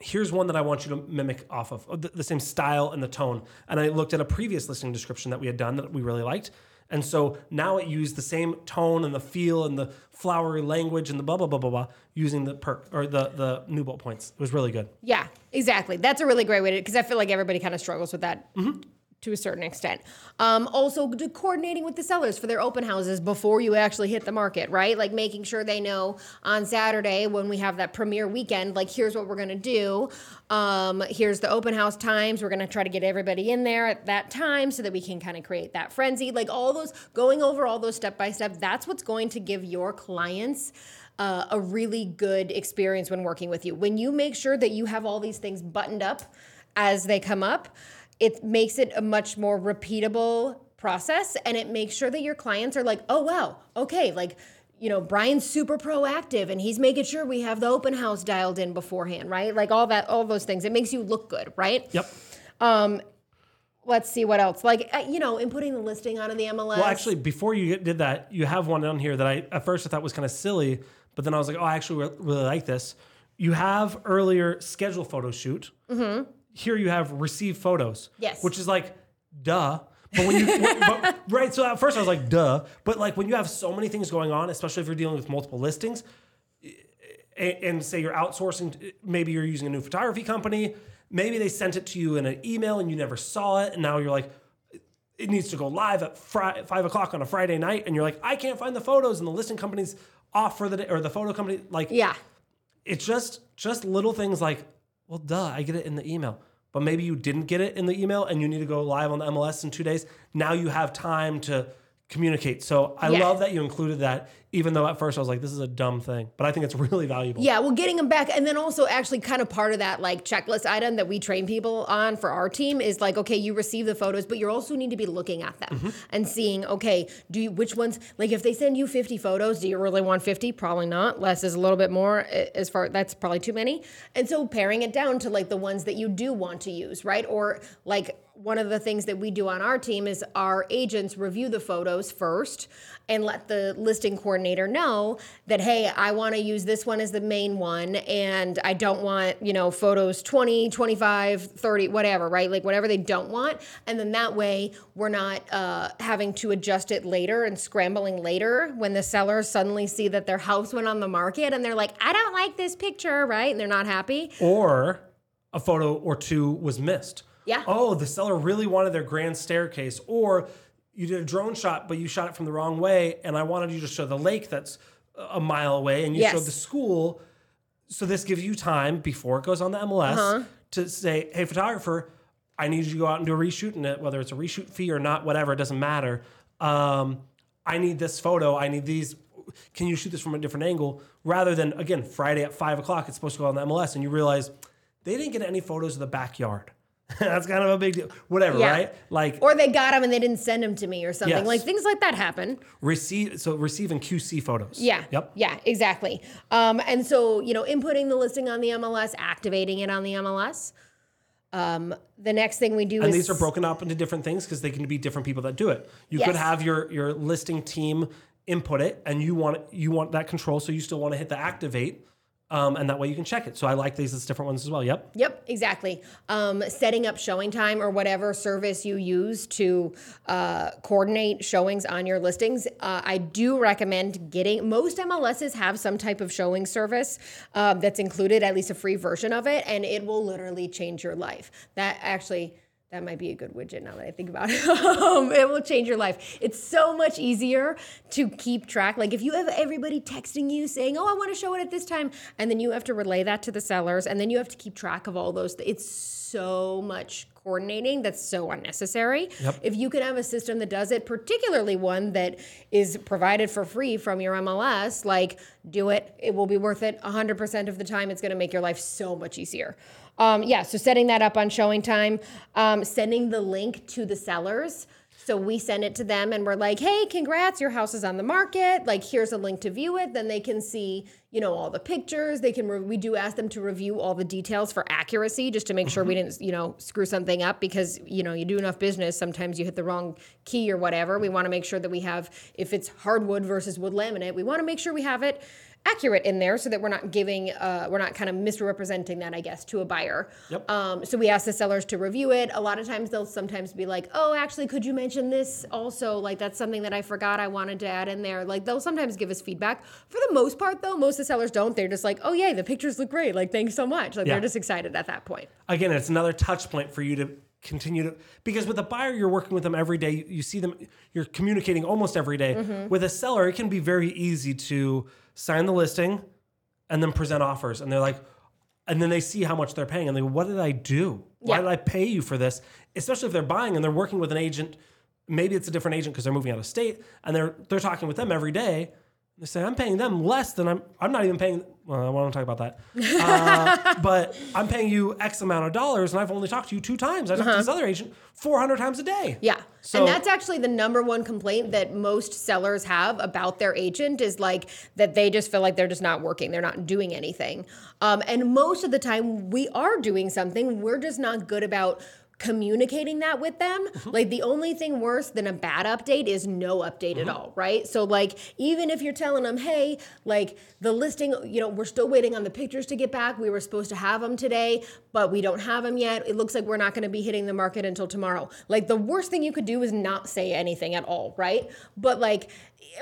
[0.00, 2.90] here's one that I want you to mimic off of uh, the, the same style
[2.90, 3.42] and the tone.
[3.68, 6.22] And I looked at a previous listing description that we had done that we really
[6.22, 6.50] liked.
[6.90, 11.10] And so now it used the same tone and the feel and the flowery language
[11.10, 13.98] and the blah blah blah blah blah using the perk or the the new bullet
[13.98, 14.30] points.
[14.30, 14.88] It was really good.
[15.02, 15.96] Yeah, exactly.
[15.96, 18.20] That's a really great way to because I feel like everybody kind of struggles with
[18.20, 18.80] that mm-hmm.
[19.24, 20.00] To a certain extent.
[20.38, 24.32] Um, also, coordinating with the sellers for their open houses before you actually hit the
[24.32, 24.96] market, right?
[24.96, 29.14] Like making sure they know on Saturday when we have that premiere weekend, like here's
[29.14, 30.08] what we're gonna do.
[30.50, 32.42] Um, here's the open house times.
[32.42, 35.20] We're gonna try to get everybody in there at that time so that we can
[35.20, 36.30] kind of create that frenzy.
[36.30, 38.58] Like all those going over all those step by step.
[38.58, 40.72] That's what's going to give your clients
[41.18, 43.74] uh, a really good experience when working with you.
[43.74, 46.22] When you make sure that you have all these things buttoned up
[46.76, 47.68] as they come up,
[48.24, 52.76] it makes it a much more repeatable process and it makes sure that your clients
[52.76, 54.36] are like, oh, wow, okay, like,
[54.78, 58.58] you know, Bryan's super proactive and he's making sure we have the open house dialed
[58.58, 59.54] in beforehand, right?
[59.54, 60.64] Like all that, all those things.
[60.64, 61.86] It makes you look good, right?
[61.92, 62.12] Yep.
[63.86, 64.64] Let's see what else.
[64.64, 66.78] Like, uh, you know, in putting the listing on in the MLS.
[66.78, 69.86] Well, actually, before you did that, you have one on here that I at first
[69.86, 70.80] I thought was kind of silly,
[71.14, 72.94] but then I was like, oh, I actually really like this.
[73.36, 75.70] You have earlier schedule photo shoot.
[75.90, 76.30] Mm-hmm.
[76.54, 78.08] Here you have receive photos.
[78.18, 78.42] Yes.
[78.42, 78.96] Which is like,
[79.42, 79.80] duh.
[80.16, 82.64] But when you but, right, so at first I was like, duh.
[82.84, 85.28] But like when you have so many things going on, especially if you're dealing with
[85.28, 86.04] multiple listings,
[87.36, 90.74] and, and say you're outsourcing, eh, maybe you're using a new photography company,
[91.10, 93.82] maybe they sent it to you in an email and you never saw it, and
[93.82, 94.30] now you're like,
[95.18, 98.04] it needs to go live at fri- five o'clock on a Friday night, and you're
[98.04, 99.96] like, I can't find the photos, and the listing company's
[100.32, 102.14] off for the day, or the photo company, like, yeah.
[102.84, 104.64] it's just just little things like,
[105.06, 106.40] well, duh, I get it in the email.
[106.72, 109.12] But maybe you didn't get it in the email and you need to go live
[109.12, 110.06] on the MLS in two days.
[110.32, 111.68] Now you have time to
[112.14, 112.62] communicate.
[112.62, 113.18] So I Yeah.
[113.26, 115.66] love that you included that, even though at first I was like, this is a
[115.66, 117.42] dumb thing, but I think it's really valuable.
[117.42, 120.24] Yeah, well, getting them back, and then also actually kind of part of that like
[120.24, 123.84] checklist item that we train people on for our team is like, okay, you receive
[123.86, 125.88] the photos, but you also need to be looking at them Mm-hmm.
[126.10, 129.68] and seeing, okay, do you which ones like if they send you fifty photos, do
[129.68, 130.52] you really want fifty?
[130.52, 131.20] Probably not.
[131.20, 132.20] Less is a little bit more.
[132.54, 133.82] As far that's probably too many,
[134.14, 137.04] and so paring it down to like the ones that you do want to use,
[137.04, 137.26] right?
[137.28, 141.16] Or like one of the things that we do on our team is our agents
[141.16, 142.68] review the photos first
[143.08, 147.12] and let the listing coordinator know that hey i want to use this one as
[147.12, 152.50] the main one and i don't want you know photos 20 25 30 whatever right?
[152.50, 153.60] Like whatever they don't want.
[153.86, 158.72] And then that way we're not uh, having to adjust it later and scrambling later
[158.76, 161.92] when the sellers suddenly see that their house went on the market and they're like
[162.00, 163.50] i don't like this picture right?
[163.50, 164.30] And they're not happy.
[164.40, 165.00] Or
[165.52, 167.22] a photo or two was missed.
[167.46, 167.62] Yeah.
[167.66, 170.00] Oh, the seller really wanted their grand staircase.
[170.06, 170.48] Or
[170.94, 173.16] you did a drone shot, but you shot it from the wrong way.
[173.24, 174.78] And I wanted you to show the lake that's
[175.16, 176.32] a mile away and you Yes.
[176.32, 177.20] showed the school.
[177.88, 180.42] So this gives you time before it goes on the MLS Uh-huh.
[180.72, 182.10] to say, hey, photographer,
[182.58, 184.34] I need you to go out and do a reshoot in it, whether it's a
[184.36, 186.22] reshoot fee or not, whatever, it doesn't matter.
[186.60, 187.18] Um,
[187.66, 188.56] I need this photo.
[188.56, 189.16] I need these.
[189.74, 191.02] Can you shoot this from a different angle?
[191.24, 194.02] Rather than, again, Friday at five o'clock, it's supposed to go on the MLS, and
[194.02, 194.50] you realize
[195.04, 196.70] they didn't get any photos of the backyard.
[197.18, 198.08] That's kind of a big deal.
[198.28, 198.70] Whatever, Yeah.
[198.70, 198.94] right?
[199.10, 201.46] Like or they got them and they didn't send them to me or something Yes.
[201.46, 203.40] like things like that happen receive.
[203.40, 204.80] So receiving QC photos.
[204.80, 205.04] Yeah.
[205.10, 205.32] Yep.
[205.34, 206.22] Yeah, exactly.
[206.50, 210.14] Um, and so, you know, inputting the listing on the MLS, activating it on the
[210.14, 210.72] MLS.
[211.52, 214.44] Um, the next thing we do And is these are broken up into different things
[214.44, 215.88] because they can be different people that do it.
[216.08, 218.08] You could have your your listing team
[218.48, 221.28] input it, and you want you want that control, so you still want to hit
[221.28, 222.06] the activate,
[222.54, 223.56] um, and that way you can check it.
[223.56, 224.84] So I like these as different ones as well.
[224.84, 225.10] Yep.
[225.16, 226.00] Yep, exactly.
[226.28, 229.92] Um, setting up ShowingTime or whatever service you use to
[230.26, 232.68] uh, coordinate showings on your listings.
[232.78, 237.18] Uh, I do recommend getting, most MLSs have some type of showing service
[237.56, 241.02] um, that's included, at least a free version of it, and it will literally change
[241.02, 241.50] your life.
[241.74, 242.54] That actually,
[242.94, 244.64] that might be a good widget now that I think about it.
[244.68, 246.38] um, it will change your life.
[246.40, 247.76] It's so much easier
[248.10, 248.96] to keep track.
[248.96, 251.72] Like if you have everybody texting you saying, "Oh, I want to show it at
[251.72, 254.38] this time," and then you have to relay that to the sellers, and then you
[254.38, 255.56] have to keep track of all those.
[255.58, 259.28] It's so much coordinating that's so unnecessary.
[259.40, 259.60] Yep.
[259.62, 262.38] If you can have a system that does it, particularly one that
[262.70, 266.14] is provided for free from your MLS, like do it.
[266.18, 268.10] It will be worth it 100% of the time.
[268.10, 269.76] It's going to make your life so much easier.
[270.18, 272.22] Um, yeah, so setting that up on ShowingTime,
[272.54, 274.86] um, sending the link to the sellers.
[275.24, 278.18] So we send it to them and we're like, hey, congrats, your house is on
[278.18, 278.84] the market.
[278.84, 280.12] Like, here's a link to view it.
[280.12, 282.42] Then they can see, you know, all the pictures.
[282.42, 285.66] They can, re- we do ask them to review all the details for accuracy just
[285.68, 288.58] to make sure we didn't, you know, screw something up because, you know, you do
[288.58, 289.16] enough business.
[289.16, 291.18] Sometimes you hit the wrong key or whatever.
[291.18, 294.42] We want to make sure that we have, if it's hardwood versus wood laminate, we
[294.42, 295.40] want to make sure we have it
[295.86, 299.34] accurate in there so that we're not giving uh, we're not kind of misrepresenting that
[299.34, 300.28] i guess to a buyer.
[300.50, 300.70] Yep.
[300.70, 302.50] um, so we ask the sellers to review it.
[302.54, 306.18] A lot of times they'll sometimes be like oh actually could you mention this also?
[306.18, 308.44] Like that's something that i forgot i wanted to add in there.
[308.44, 309.84] Like they'll sometimes give us feedback.
[310.08, 311.76] For the most part though most of the sellers don't.
[311.76, 313.34] They're just like oh yay the pictures look great.
[313.34, 314.16] Like thanks so much.
[314.16, 314.34] Like Yeah.
[314.34, 315.48] they're just excited at that point.
[315.68, 317.30] Again, it's another touch point for you to
[317.64, 320.60] continue to because with a buyer you're working with them every day you, you see
[320.60, 320.74] them
[321.12, 322.54] you're communicating almost every day.
[322.54, 322.88] Mm-hmm.
[322.88, 326.20] with a seller it can be very easy to sign the listing
[326.90, 328.22] and then present offers and they're like
[328.86, 331.24] and then they see how much they're paying and they go what did i do
[331.40, 331.62] why Yeah.
[331.62, 332.60] did i pay you for this
[332.94, 334.76] especially if they're buying and they're working with an agent
[335.26, 338.06] maybe it's a different agent because they're moving out of state and they're they're talking
[338.06, 338.92] with them every day
[339.38, 342.32] they say i'm paying them less than i'm i'm not even paying well i want
[342.32, 342.78] to talk about that
[343.20, 346.80] uh, but i'm paying you x amount of dollars and i've only talked to you
[346.80, 349.60] two times i talked to this other agent 400 times a day Yeah.
[349.80, 354.20] So- and that's actually the number one complaint that most sellers have about their agent
[354.20, 354.66] is like
[354.96, 356.50] that they just feel like they're just not working.
[356.50, 357.64] They're not doing anything.
[358.00, 360.80] Um, and most of the time we are doing something.
[360.80, 362.02] We're just not good about
[362.38, 363.86] communicating that with them.
[363.86, 364.10] Mm-hmm.
[364.10, 367.30] Like the only thing worse than a bad update is no update at mm-hmm.
[367.30, 367.86] all, right?
[367.86, 372.08] So like even if you're telling them, "Hey, like the listing, you know, we're still
[372.08, 373.38] waiting on the pictures to get back.
[373.38, 376.28] We were supposed to have them today, but we don't have them yet.
[376.28, 378.96] It looks like we're not going to be hitting the market until tomorrow." Like the
[378.96, 381.70] worst thing you could do is not say anything at all, right?
[381.96, 382.50] But like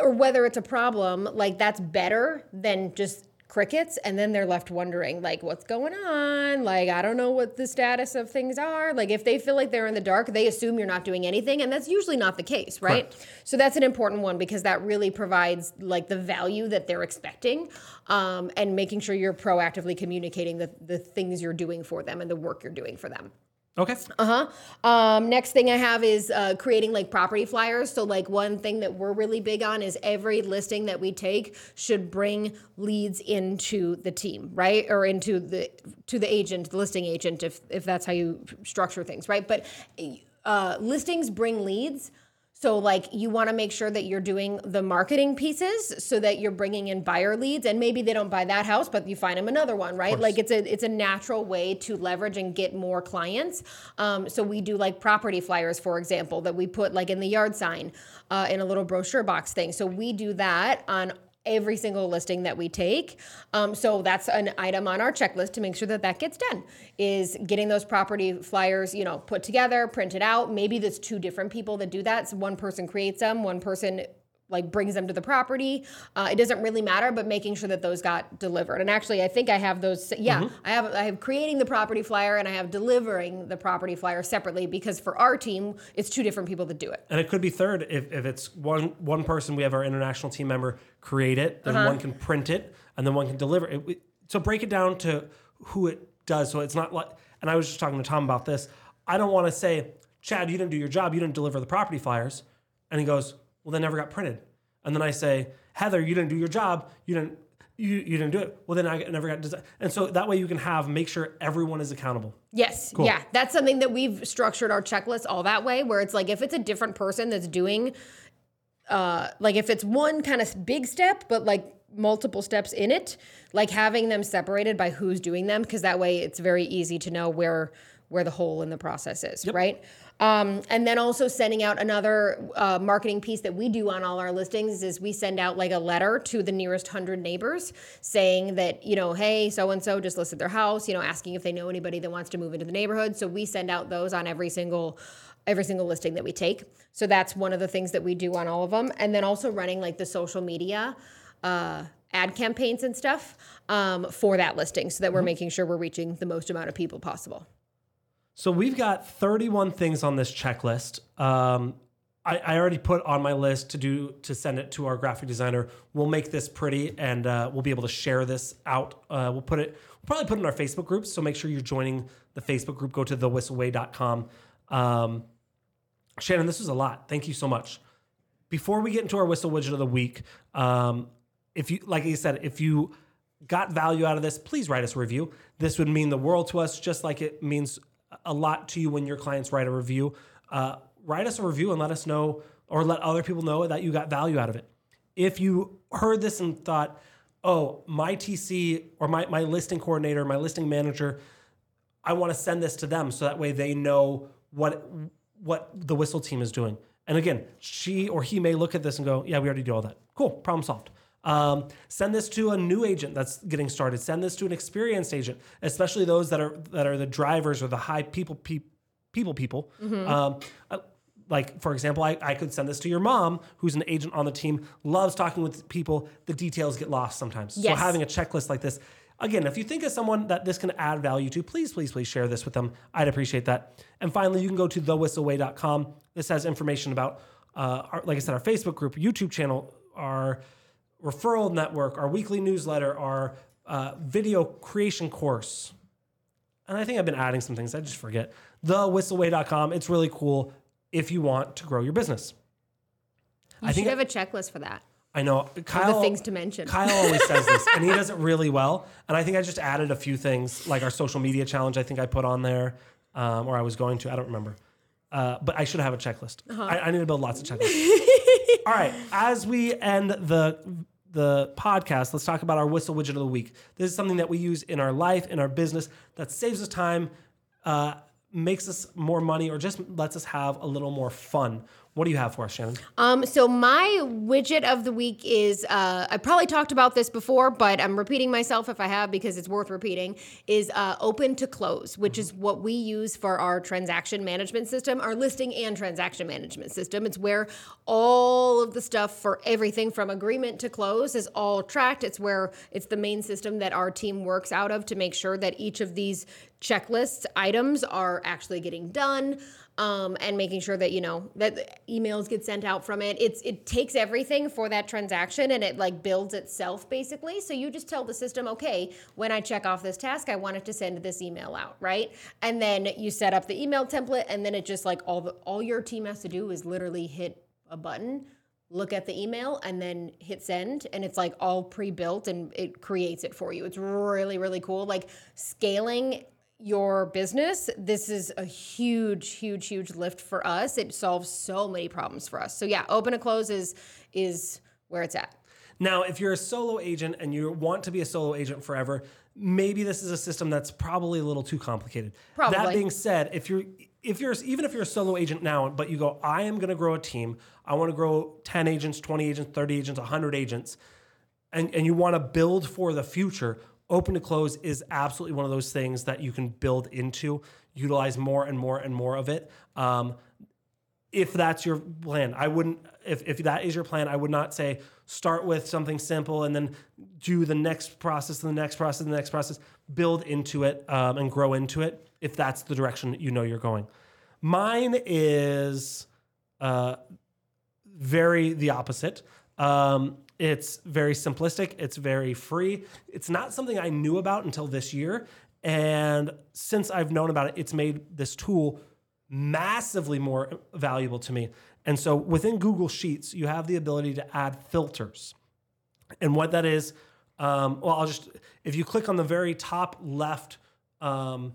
[0.01, 4.71] or whether it's a problem, like that's better than just crickets and then they're left
[4.71, 6.65] wondering like what's going on?
[6.65, 8.95] Like i don't know what the status of things are.
[8.95, 11.61] Like if they feel like they're in the dark they assume you're not doing anything
[11.61, 13.11] and that's usually not the case right?
[13.11, 13.27] Correct.
[13.45, 17.69] so that's an important one because that really provides like the value that they're expecting
[18.07, 22.31] um, and making sure you're proactively communicating the, the things you're doing for them and
[22.31, 23.31] the work you're doing for them
[23.79, 23.97] Okay.
[24.19, 24.49] Uh
[24.85, 24.89] huh.
[24.89, 27.91] Um, next thing I have is uh, creating like property flyers.
[27.91, 31.57] So, like, one thing that we're really big on is every listing that we take
[31.75, 34.85] should bring leads into the team, right?
[34.91, 35.71] Or into the
[36.09, 39.49] to the agent, the listing agent, if if that's how you structure things, right?
[39.49, 39.65] But
[40.45, 42.11] uh, listings bring leads.
[42.63, 46.39] So, like, you want to make sure that you're doing the marketing pieces so that
[46.39, 49.37] you're bringing in buyer leads, and maybe they don't buy that house, but you find
[49.37, 50.17] them another one, right?
[50.17, 53.65] Like, it's a it's a natural way to leverage and get more clients.
[53.99, 57.27] Um, so we do like property flyers, for example, that we put like in the
[57.27, 57.91] yard sign,
[58.31, 59.73] uh, in a little brochure box thing.
[59.73, 61.15] So we do that on
[61.45, 63.19] every single listing that we take.
[63.53, 66.65] Um, so that's an item on our checklist to make sure that that gets done
[66.99, 70.53] is getting those property flyers, you know, put together, printed out.
[70.53, 72.29] Maybe there's two different people that do that.
[72.29, 74.07] So one person creates them, one person
[74.53, 75.85] like brings them to the property.
[76.15, 78.81] Uh, it doesn't really matter, but making sure that those got delivered.
[78.81, 80.13] And actually, I think I have those.
[80.19, 80.95] Yeah, I have.
[80.95, 85.01] I have creating the property flyer and I have delivering the property flyer separately because
[85.01, 87.05] for our team, it's two different people that do it.
[87.11, 89.57] And it could be third if, if it's one one person.
[89.57, 93.15] We have our international team member create it, then one can print it, and then
[93.15, 93.85] one can deliver it.
[93.85, 95.25] We- So break it down to
[95.67, 96.51] who it does.
[96.51, 97.09] So it's not like.
[97.41, 98.69] And I was just talking to Tom about this.
[99.07, 101.13] I don't want to say, Chad, you didn't do your job.
[101.13, 102.45] You didn't deliver the property flyers.
[102.91, 104.39] And he goes, Well, they never got printed.
[104.85, 106.91] And then I say, Heather, you didn't do your job.
[107.07, 107.39] You didn't.
[107.79, 108.59] You, you didn't do it.
[108.67, 109.63] Well, then I never got design.
[109.81, 112.35] And so that way you can have make sure everyone is accountable.
[112.53, 112.93] Yes.
[112.99, 113.23] Yeah.
[113.33, 116.55] That's something that we've structured our checklist all that way, where it's like if it's
[116.55, 117.95] a different person that's doing,
[118.91, 123.17] uh, like if it's one kind of big step, but like multiple steps in it,
[123.53, 127.11] like having them separated by who's doing them, because that way it's very easy to
[127.11, 127.73] know where
[128.09, 129.83] where the hole in the process is, right?
[130.21, 134.21] Um, and then also sending out another uh, marketing piece that we do on all
[134.21, 138.55] our listings is we send out like a letter to the nearest hundred neighbors saying
[138.55, 141.43] that you know, hey, so and so just listed their house, you know, asking if
[141.43, 143.17] they know anybody that wants to move into the neighborhood.
[143.17, 144.99] So we send out those on every single
[145.47, 146.63] every single listing that we take.
[146.93, 149.25] So that's one of the things that we do on all of them, and then
[149.25, 150.97] also running like the social media.
[151.43, 153.37] Uh, ad campaigns and stuff
[153.69, 156.75] um, for that listing so that we're making sure we're reaching the most amount of
[156.75, 157.47] people possible.
[158.35, 161.01] So we've got 31 things on this checklist.
[161.21, 161.75] Um,
[162.25, 165.29] I, I already put on my list to do to send it to our graphic
[165.29, 165.69] designer.
[165.93, 169.03] We'll make this pretty, and uh, we'll be able to share this out.
[169.11, 169.71] Uh, we'll put it.
[169.71, 171.05] We'll probably put it in our Facebook group.
[171.07, 172.93] So make sure you're joining the Facebook group.
[172.93, 174.29] Go to thewhisselway.com.
[174.69, 175.25] Um,
[176.21, 177.09] Shannon, this was a lot.
[177.09, 177.81] Thank you so much.
[178.49, 180.23] Before we get into our Whissel widget of the week,
[180.55, 181.09] um,
[181.55, 182.95] if you like you said, if you
[183.47, 185.33] got value out of this, please write us a review.
[185.59, 187.79] This would mean the world to us, just like it means
[188.25, 190.15] a lot to you when your clients write a review.
[190.51, 193.83] Uh, write us a review and let us know, or let other people know that
[193.83, 194.69] you got value out of it.
[195.17, 197.01] If you heard this and thought,
[197.45, 201.21] oh, my TC or my, my listing coordinator, my listing manager,
[202.05, 204.89] I want to send this to them so that way they know what
[205.43, 206.77] what the Whissel team is doing.
[207.07, 209.75] And again, she or he may look at this and go, "Yeah, we already do
[209.75, 209.99] all that.
[210.15, 210.91] Cool, problem solved."
[211.25, 213.99] Um, send this to a new agent that's getting started.
[214.01, 217.69] Send this to an experienced agent, especially those that are that are the drivers or
[217.69, 218.61] the high people pe-
[219.13, 219.71] people people.
[219.81, 220.79] Um, uh,
[221.29, 224.25] like for example, I, I could send this to your mom, who's an agent on
[224.25, 226.09] the team, loves talking with people.
[226.27, 227.55] The details get lost sometimes.
[227.55, 228.81] So having a checklist like this,
[229.21, 232.09] again, if you think of someone that this can add value to, please, please, please
[232.09, 232.73] share this with them.
[232.93, 233.83] I'd appreciate that.
[234.01, 235.93] And finally, you can go to thewhisselway.com.
[236.15, 237.21] This has information about,
[237.55, 240.41] uh, our, like I said, our Facebook group, YouTube channel, our
[241.03, 243.35] referral network, our weekly newsletter, our
[243.67, 245.73] uh, video creation course.
[246.69, 247.75] And I think I've been adding some things.
[247.75, 248.33] I just forget.
[248.65, 249.73] Thewhisselway.com.
[249.73, 250.53] It's really cool
[250.93, 252.35] if you want to grow your business.
[253.61, 254.83] You I should think have a checklist for that.
[255.15, 255.95] I know Kyle.
[255.95, 256.67] the things to mention.
[256.67, 258.87] Kyle always says this, and he does it really well.
[259.09, 261.77] And I think I just added a few things, like our social media challenge.
[261.77, 262.77] I think I put on there,
[263.15, 264.13] um, or I was going to.
[264.13, 264.57] I don't remember.
[265.11, 266.39] Uh, but I should have a checklist.
[266.49, 266.63] Uh-huh.
[266.63, 267.99] I, I need to build lots of checklists.
[268.67, 268.95] All right.
[269.13, 270.59] As we end the
[271.13, 273.55] the podcast, let's talk about our Whissel widget of the week.
[273.77, 276.69] This is something that we use in our life, in our business, that saves us
[276.69, 277.11] time,
[277.65, 277.95] uh,
[278.33, 281.65] makes us more money, or just lets us have a little more fun.
[281.95, 282.79] What do you have for us, Shannon?
[282.97, 287.51] Um, so my widget of the week is uh, I probably talked about this before,
[287.51, 290.17] but I'm repeating myself if I have because it's worth repeating.
[290.47, 295.03] Is uh, open to close, which is what we use for our transaction management system,
[295.03, 297.05] our listing and transaction management system.
[297.05, 297.49] It's where
[297.85, 302.05] all of the stuff for everything from agreement to close is all tracked.
[302.05, 305.37] It's where it's the main system that our team works out of to make sure
[305.37, 306.25] that each of these
[306.63, 309.39] checklist items are actually getting done.
[309.79, 313.21] Um, and making sure that you know that emails get sent out from it.
[313.21, 317.41] It's it takes everything for that transaction and it like builds itself basically.
[317.41, 320.57] So you just tell the system, okay, when I check off this task, I want
[320.57, 322.13] it to send this email out, right?
[322.43, 325.33] And then you set up the email template, and then it just like all the
[325.47, 328.27] all your team has to do is literally hit a button
[328.73, 332.81] look at the email and then hit send and it's like all pre-built and it
[332.81, 336.25] creates it for you it's really really cool like scaling
[336.63, 341.89] your business this is a huge huge huge lift for us it solves so many
[341.89, 343.75] problems for us so yeah open to close is
[344.13, 345.35] is where it's at
[345.83, 349.03] Now, if you're a solo agent and you want to be a solo agent forever,
[349.35, 352.13] maybe this is a system that's probably a little too complicated.
[352.37, 352.57] Probably.
[352.57, 353.65] That being said, if you're
[354.03, 356.69] if you're even if you're a solo agent now, but you go, I am going
[356.69, 357.37] to grow a team.
[357.65, 360.77] I want to grow 10 agents, 20 agents, 30 agents, 100 agents,
[361.53, 363.59] and and you want to build for the future.
[363.93, 367.43] Open to close is absolutely one of those things that you can build into,
[367.75, 369.51] utilize more and more and more of it.
[369.77, 370.15] Um,
[371.13, 372.33] if that's your plan.
[372.35, 375.99] I wouldn't if, if that is your plan, I would not say start with something
[375.99, 376.75] simple and then
[377.21, 379.59] do the next process, and the next process, and the next process,
[379.93, 383.59] build into it um, and grow into it if that's the direction you know you're
[383.59, 383.87] going.
[384.41, 386.07] Mine is
[386.61, 386.97] uh,
[387.99, 389.23] very the opposite.
[389.59, 391.77] Um, it's very simplistic.
[391.79, 392.83] It's very free.
[393.07, 395.29] It's not something I knew about until this year.
[395.63, 398.81] And since I've known about it, it's made this tool
[399.31, 401.51] massively more valuable to me.
[401.87, 405.33] And so within Google Sheets, you have the ability to add filters.
[406.21, 406.93] And what that is,
[407.39, 408.29] um, well, I'll just,
[408.65, 410.59] if you click on the very top left,
[411.01, 411.53] um,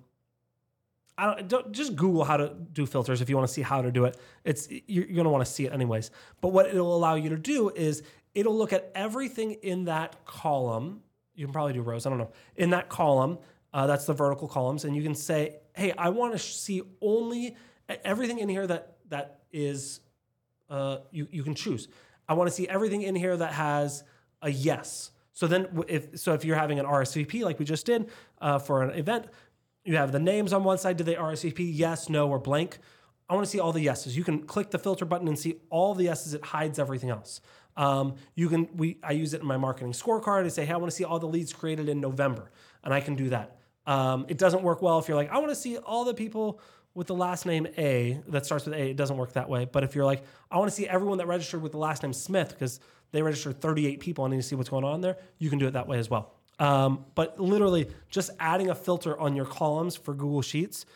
[1.17, 3.81] I don't, don't just Google how to do filters if you want to see how
[3.81, 4.17] to do it.
[4.43, 6.11] It's you're, you're going to want to see it anyways.
[6.41, 8.03] But what it'll allow you to do is
[8.37, 11.01] it'll look at everything in that column.
[11.33, 12.05] You can probably do rows.
[12.05, 13.39] I don't know in that column.
[13.73, 17.57] Uh, that's the vertical columns, and you can say, "Hey, I want to see only
[18.05, 20.01] everything in here that that is
[20.69, 21.87] uh, you you can choose.
[22.29, 24.03] I want to see everything in here that has
[24.41, 25.11] a yes.
[25.33, 28.09] So then, if so, if you're having an RSVP like we just did
[28.39, 29.25] uh, for an event,
[29.83, 30.97] you have the names on one side.
[30.97, 31.71] Do they RSVP?
[31.73, 32.77] Yes, no, or blank.
[33.29, 34.15] I want to see all the yeses.
[34.15, 36.33] You can click the filter button and see all the yeses.
[36.33, 37.41] It hides everything else.
[37.77, 40.77] Um, you can we I use it in my marketing scorecard to say, hey, I
[40.77, 42.51] want to see all the leads created in November,
[42.83, 43.57] and I can do that.
[43.85, 46.59] Um, it doesn't work well if you're like, I want to see all the people
[46.97, 48.89] with the last name A that starts with A.
[48.89, 49.65] It doesn't work that way.
[49.65, 52.11] But if you're like, I want to see everyone that registered with the last name
[52.11, 52.79] Smith because
[53.11, 55.17] they registered 38 people, I need to see what's going on there.
[55.37, 56.33] You can do it that way as well.
[56.59, 60.87] Um, but literally, just adding a filter on your columns for Google Sheets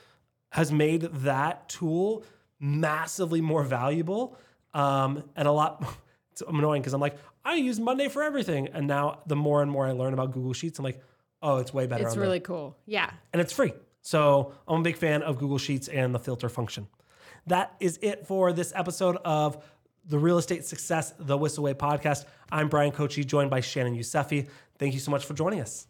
[0.49, 2.25] has made that tool
[2.59, 4.37] massively more valuable
[4.73, 5.83] um, and a lot.
[6.31, 9.69] It's annoying because I'm like, I use Monday for everything, and now the more and
[9.71, 11.01] more I learn about Google Sheets, I'm like,
[11.41, 12.03] oh, it's way better.
[12.03, 13.73] it's on there really cool yeah and it's free.
[14.03, 16.87] So I'm a big fan of Google Sheets and the filter function.
[17.47, 19.63] That is it for this episode of
[20.05, 22.25] the Real Estate Success The Whissel Way podcast.
[22.51, 24.47] I'm Bryan Kochi, joined by Shannon Youssefi.
[24.79, 25.87] Thank you so much for joining us.